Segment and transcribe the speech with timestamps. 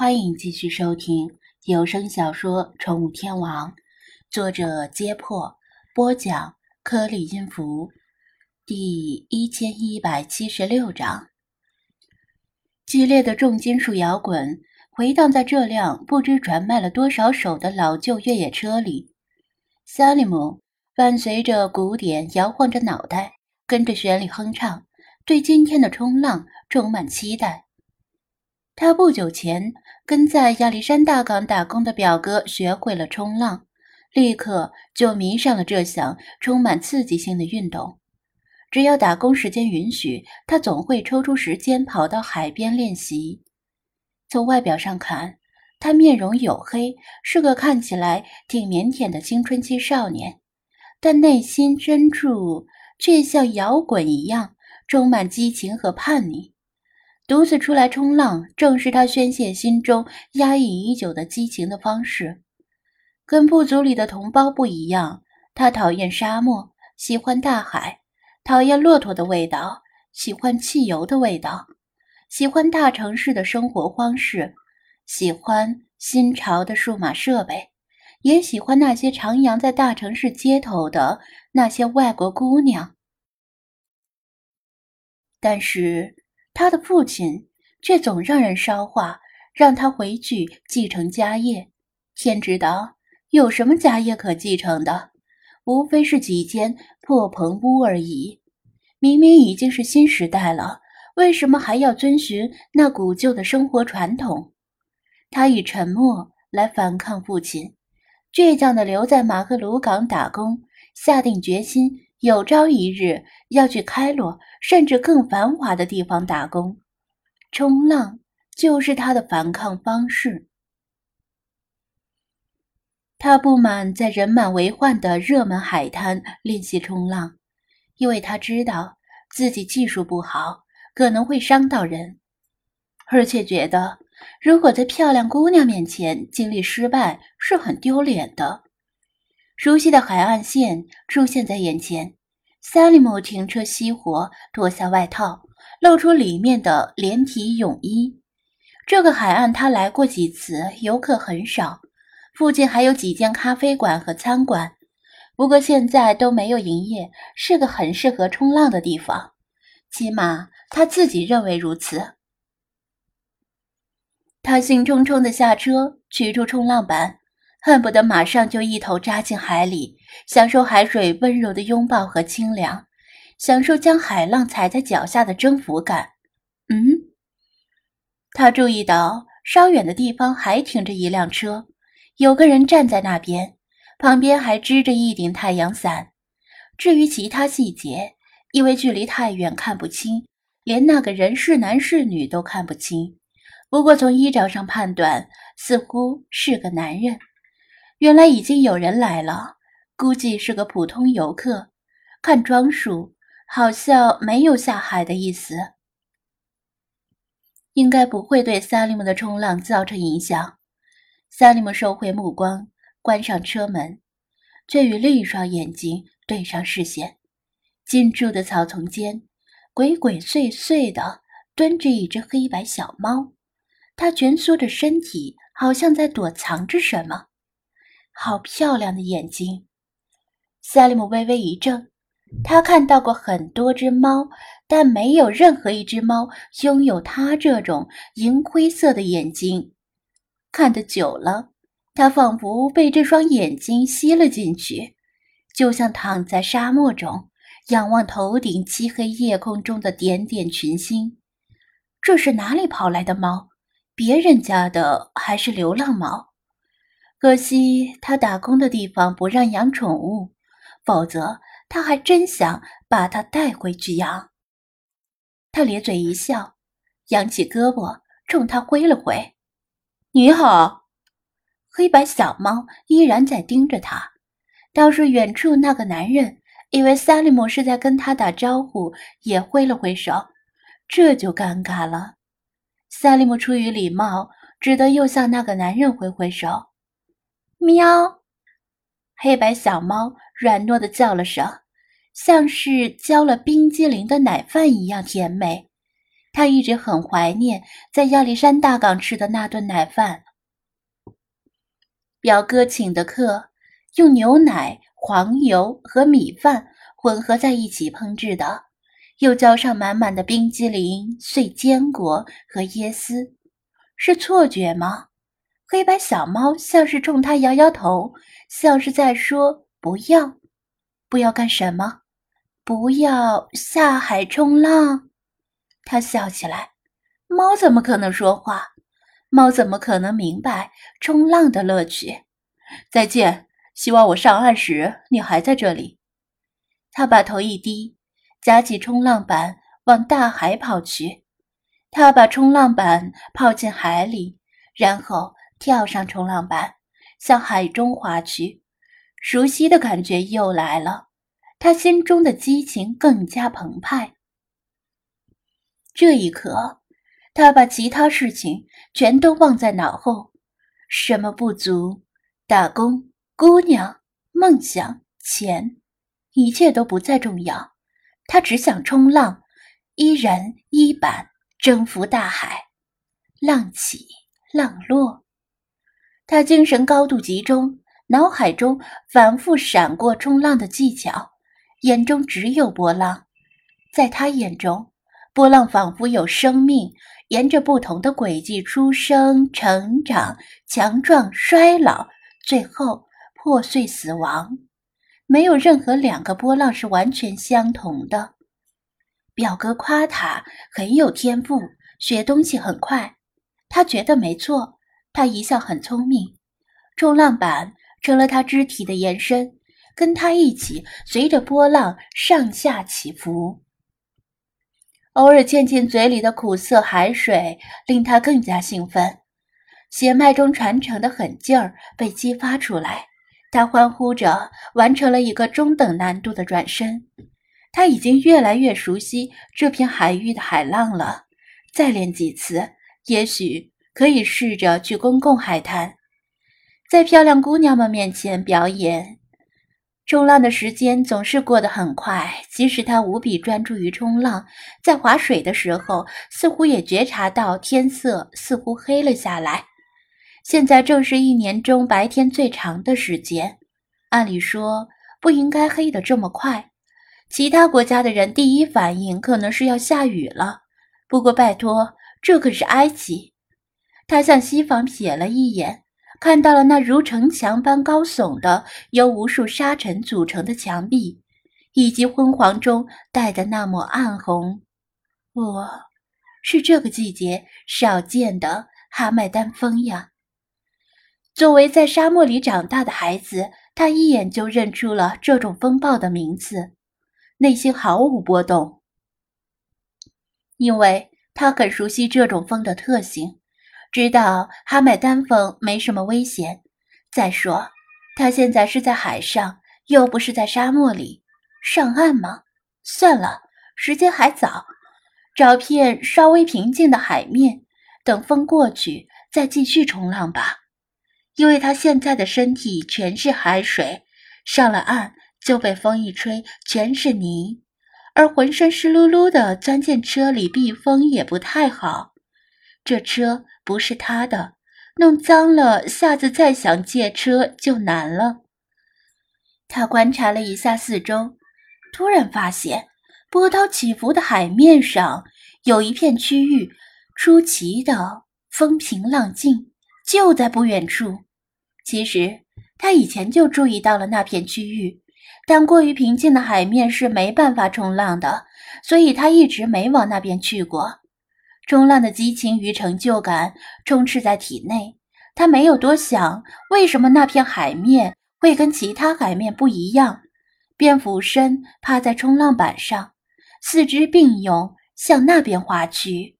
[0.00, 1.30] 欢迎继续收听
[1.66, 3.68] 有声小说《宠物天王》，
[4.30, 5.54] 作者：揭破，
[5.94, 7.90] 播讲：颗粒音符，
[8.64, 11.28] 第一千一百七十六章。
[12.86, 14.58] 激烈的重金属摇滚
[14.90, 19.12] 回荡在这辆不知转卖了多少手的老旧越野车里。
[19.84, 20.62] 萨利姆
[20.96, 23.34] 伴随着鼓点摇晃着脑袋，
[23.66, 24.82] 跟着旋律哼唱，
[25.26, 27.66] 对今天的冲浪充满期待。
[28.80, 29.74] 他不久前
[30.06, 33.66] 跟在亚历山大港打工的表哥学会了冲浪，
[34.14, 37.98] 立刻就迷上了这项充满刺激性的运动。
[38.70, 43.42] 只要打工时间允许，他总会抽出时间跑到海边练习。
[44.30, 45.36] 从外表上看，
[45.78, 50.40] 他面容黝黑，是个看起来挺腼腆的青春期少年，
[50.98, 52.66] 但内心深处
[52.98, 54.54] 却像摇滚一样
[54.88, 56.54] 充满激情和叛逆。
[57.30, 62.42] 独自出来冲浪，正是他宣泄心中压抑已久的激情的方式。
[63.24, 65.22] 跟部族里的同胞不一样，
[65.54, 68.00] 他讨厌沙漠，喜欢大海；
[68.42, 71.68] 讨厌骆驼的味道，喜欢汽油的味道；
[72.28, 74.52] 喜欢大城市的生活方式，
[75.06, 77.70] 喜欢新潮的数码设备，
[78.22, 81.20] 也喜欢那些徜徉在大城市街头的
[81.52, 82.96] 那些外国姑娘。
[85.38, 86.16] 但是。
[86.52, 87.48] 他的父亲
[87.82, 89.18] 却总让人捎话，
[89.54, 91.70] 让他回去继承家业。
[92.14, 92.96] 天知道
[93.30, 95.10] 有什么家业可继承的，
[95.64, 98.40] 无非是几间破棚屋而已。
[98.98, 100.80] 明明已经是新时代了，
[101.16, 104.52] 为什么还要遵循那古旧的生活传统？
[105.30, 107.74] 他以沉默来反抗父亲，
[108.34, 110.60] 倔强地留在马克鲁港打工，
[110.94, 111.90] 下定决心。
[112.20, 116.78] 有朝一日要去开罗，甚至更繁华的地方打工，
[117.50, 118.20] 冲浪
[118.54, 120.46] 就是他的反抗方式。
[123.16, 127.36] 他不满在人满为患的热门海滩练习冲浪，
[127.96, 128.98] 因为他知道
[129.30, 130.64] 自己技术不好，
[130.94, 132.18] 可能会伤到人，
[133.06, 133.98] 而且觉得
[134.42, 138.64] 如果在漂亮姑娘面前经历失败是很丢脸的。
[139.60, 142.14] 熟悉的海岸线出现在眼前，
[142.62, 145.42] 萨利姆停车熄火，脱下外套，
[145.82, 148.22] 露出里面的连体泳衣。
[148.86, 151.78] 这个海岸他来过几次，游客很少，
[152.32, 154.76] 附近还有几间咖啡馆和餐馆，
[155.36, 159.32] 不过现在都没有营业，是个很适合冲浪的地方，
[159.92, 162.14] 起码他自己认为如此。
[164.40, 167.19] 他兴冲冲地下车，取出冲浪板。
[167.62, 172.86] 恨不得马上就一头扎进海里，享受海水温柔的拥抱和清凉，
[173.38, 176.08] 享受将海浪踩在脚下的征服感。
[176.68, 176.78] 嗯，
[178.32, 181.66] 他注意到稍远的地方还停着一辆车，
[182.16, 183.56] 有个人站在那边，
[183.98, 186.12] 旁边还支着一顶太阳伞。
[186.78, 188.14] 至于其他细节，
[188.52, 190.24] 因为距离太远看不清，
[190.64, 193.18] 连那个人是男是女都看不清。
[193.68, 195.28] 不过从衣着上判断，
[195.58, 197.18] 似乎是个男人。
[198.00, 199.58] 原来已经有人来了，
[199.94, 201.68] 估计是个普通游客。
[202.22, 203.14] 看装束，
[203.46, 205.54] 好像没有下海的意思，
[207.74, 210.58] 应该不会对萨利姆的冲浪造成影响。
[211.28, 212.68] 萨利姆收回目光，
[213.02, 214.00] 关上车门，
[214.66, 217.18] 却与另一双眼睛对上视线。
[217.84, 219.20] 近处的草丛间，
[219.74, 221.20] 鬼鬼祟祟地
[221.54, 223.34] 蹲着一只黑白小猫，
[223.94, 227.26] 它蜷缩着身体，好像在躲藏着什么。
[228.22, 229.64] 好漂亮的眼睛！
[230.60, 231.86] 萨利姆微微一怔，
[232.44, 234.28] 他看到过很多只猫，
[234.68, 236.28] 但没有任何一只猫
[236.62, 239.72] 拥有他这种银灰色的眼睛。
[240.52, 241.48] 看得久了，
[241.94, 244.94] 他仿佛被这双眼睛吸了进去，
[245.56, 247.30] 就像躺在沙漠中，
[247.68, 251.16] 仰望头顶漆黑夜空中的点点群星。
[252.02, 253.48] 这是哪里跑来的猫？
[253.94, 256.29] 别人家的还是流浪猫？
[257.20, 260.32] 可惜他打工的地方不让养宠物，
[260.86, 261.38] 否则
[261.68, 264.30] 他还真想把它带回去养。
[265.52, 266.54] 他咧嘴一笑，
[267.08, 269.34] 扬起胳膊冲他挥了挥
[270.12, 270.86] ：“你好。”
[271.70, 274.12] 黑白小猫依然在盯着他，
[274.72, 276.38] 倒是远处那个男人
[276.70, 278.94] 以为萨利姆是在跟他打招呼，
[279.24, 280.14] 也挥了挥手，
[280.88, 282.14] 这就尴尬了。
[282.88, 286.69] 萨利姆出于礼貌，只得又向那个男人挥挥手。
[287.62, 288.22] 喵！
[289.16, 291.46] 黑白小猫软糯的叫了声，
[292.14, 295.68] 像是浇了冰激凌的奶饭一样甜美。
[296.32, 297.62] 它一直很怀念
[297.92, 300.24] 在亚历山大港吃的那顿奶饭。
[302.18, 303.50] 表哥请的客，
[303.96, 306.66] 用牛奶、黄油和米饭
[306.96, 308.64] 混合在一起烹制的，
[309.18, 313.36] 又浇上满满的冰激凌、碎坚果和椰丝。
[313.96, 315.08] 是错觉吗？
[315.70, 318.12] 黑白小猫像是冲他摇摇头，
[318.48, 320.34] 像是在说：“不要，
[321.08, 322.00] 不要干什么？
[322.64, 325.10] 不要下海冲浪。”
[325.86, 326.72] 他笑起来。
[327.28, 328.66] 猫怎么可能说话？
[329.28, 332.24] 猫怎么可能明白冲浪的乐趣？
[332.90, 333.46] 再见，
[333.76, 336.00] 希望我上岸时你还在这里。
[336.90, 337.96] 他把头一低，
[338.42, 341.24] 夹起冲浪板往大海跑去。
[341.92, 344.36] 他把冲浪板抛进海里，
[344.74, 346.74] 然后跳上冲浪板，
[347.20, 348.64] 向海中滑去。
[349.22, 351.08] 熟悉的感觉又来了，
[351.58, 354.14] 他心中的激情更加澎湃。
[355.92, 356.80] 这一刻，
[357.34, 360.32] 他把其他事情全都忘在脑后，
[360.88, 362.02] 什么不足、
[362.46, 364.00] 打工、姑娘、
[364.32, 365.76] 梦想、钱，
[366.32, 367.72] 一切都不再重要。
[368.24, 369.42] 他只想冲浪，
[369.96, 371.28] 一人一板，
[371.58, 372.68] 征服大海。
[373.40, 374.06] 浪起
[374.52, 375.24] 浪落，
[376.30, 381.28] 他精神高度集中，脑海中反复闪过冲浪的技巧，
[381.80, 383.24] 眼中只有波浪。
[383.92, 384.92] 在他眼中。
[385.34, 386.88] 波浪仿佛有生命，
[387.28, 390.36] 沿着不同的轨迹出生、成长、
[390.68, 392.06] 强壮、衰老，
[392.46, 394.56] 最后破碎死亡。
[395.26, 398.34] 没有任何两个波浪是完全相同的。
[399.34, 401.60] 表哥夸他很有天赋，
[401.98, 403.16] 学东西很快。
[403.68, 404.79] 他觉得没错，
[405.12, 406.36] 他一向很聪明。
[406.96, 409.52] 冲浪板成了他肢体的延伸，
[409.94, 413.62] 跟他一起随着波浪上下起伏。
[415.14, 419.18] 偶尔溅进嘴里的苦涩海水令他更加兴奋，
[419.90, 423.06] 血脉中传承的狠劲儿被激发出来。
[423.50, 427.06] 他欢呼着完成了一个中等难度的转身。
[427.72, 431.24] 他已经越来越熟悉这片海域的海浪了。
[431.72, 432.70] 再练几次，
[433.06, 435.94] 也许可以试着去公共海滩，
[436.90, 439.18] 在漂亮姑娘们面前表演。
[440.06, 444.42] 冲浪的时间总是过得很快，即使他无比专注于冲浪，
[444.82, 449.66] 在划水的时候，似乎也觉察到天色似乎黑了下来。
[450.44, 453.58] 现在正是一年中白天最长的时间，
[454.08, 454.88] 按理说
[455.20, 456.70] 不应该黑得这么快。
[457.28, 460.60] 其他国家的人第一反应可能是要下雨了，
[461.06, 461.92] 不过拜托，
[462.22, 463.34] 这可是埃及。
[464.10, 465.84] 他向西方瞥了一眼。
[466.18, 471.22] 看到了那如城墙般高耸的、由无数沙尘组成的墙壁，
[471.74, 474.60] 以及昏黄中带的那抹暗红。
[475.32, 475.70] 我，
[476.42, 480.10] 是这个季节少见的哈麦丹风呀！
[481.32, 486.72] 作为在沙漠里长大的孩子，他一眼就认出了这种风暴的名字，
[487.38, 488.82] 内心毫无波动，
[490.58, 493.39] 因为他很熟悉这种风的特性。
[493.92, 496.62] 知道哈麦丹峰没什么危险。
[497.12, 497.70] 再说，
[498.16, 501.22] 他现在是在海上，又不是在沙漠里。
[501.62, 502.42] 上岸吗？
[502.82, 503.42] 算了，
[503.74, 504.64] 时间还早，
[505.34, 507.62] 找片稍微平静的海面，
[508.04, 510.58] 等风过去再继续冲浪吧。
[511.36, 514.04] 因为他现在的身体全是海水，
[514.44, 517.62] 上了岸就被风一吹全是泥，
[518.14, 522.09] 而浑身湿漉漉的钻进车里避风也不太好。
[522.84, 523.44] 这车。
[523.62, 524.54] 不是他的，
[524.96, 528.38] 弄脏了，下次再想借车就难了。
[529.68, 531.36] 他观察了一下四周，
[531.92, 532.88] 突然发现
[533.30, 535.24] 波涛起伏的海面上
[535.64, 536.72] 有一片区域
[537.14, 539.70] 出奇的风平浪静，
[540.04, 541.16] 就在不远处。
[541.84, 542.40] 其实
[542.76, 545.00] 他以前就注意到了那片区域，
[545.46, 548.46] 但过于平静的海面是没办法冲浪的，
[548.82, 550.99] 所以他一直没往那边去过。
[551.70, 554.96] 冲浪的激情与成就感充斥在体内，
[555.36, 560.20] 他没有多想为什么那片海面会跟其他海面不一样，
[560.76, 563.12] 便俯身趴在冲浪板上，
[563.62, 566.39] 四肢并用向那边划去。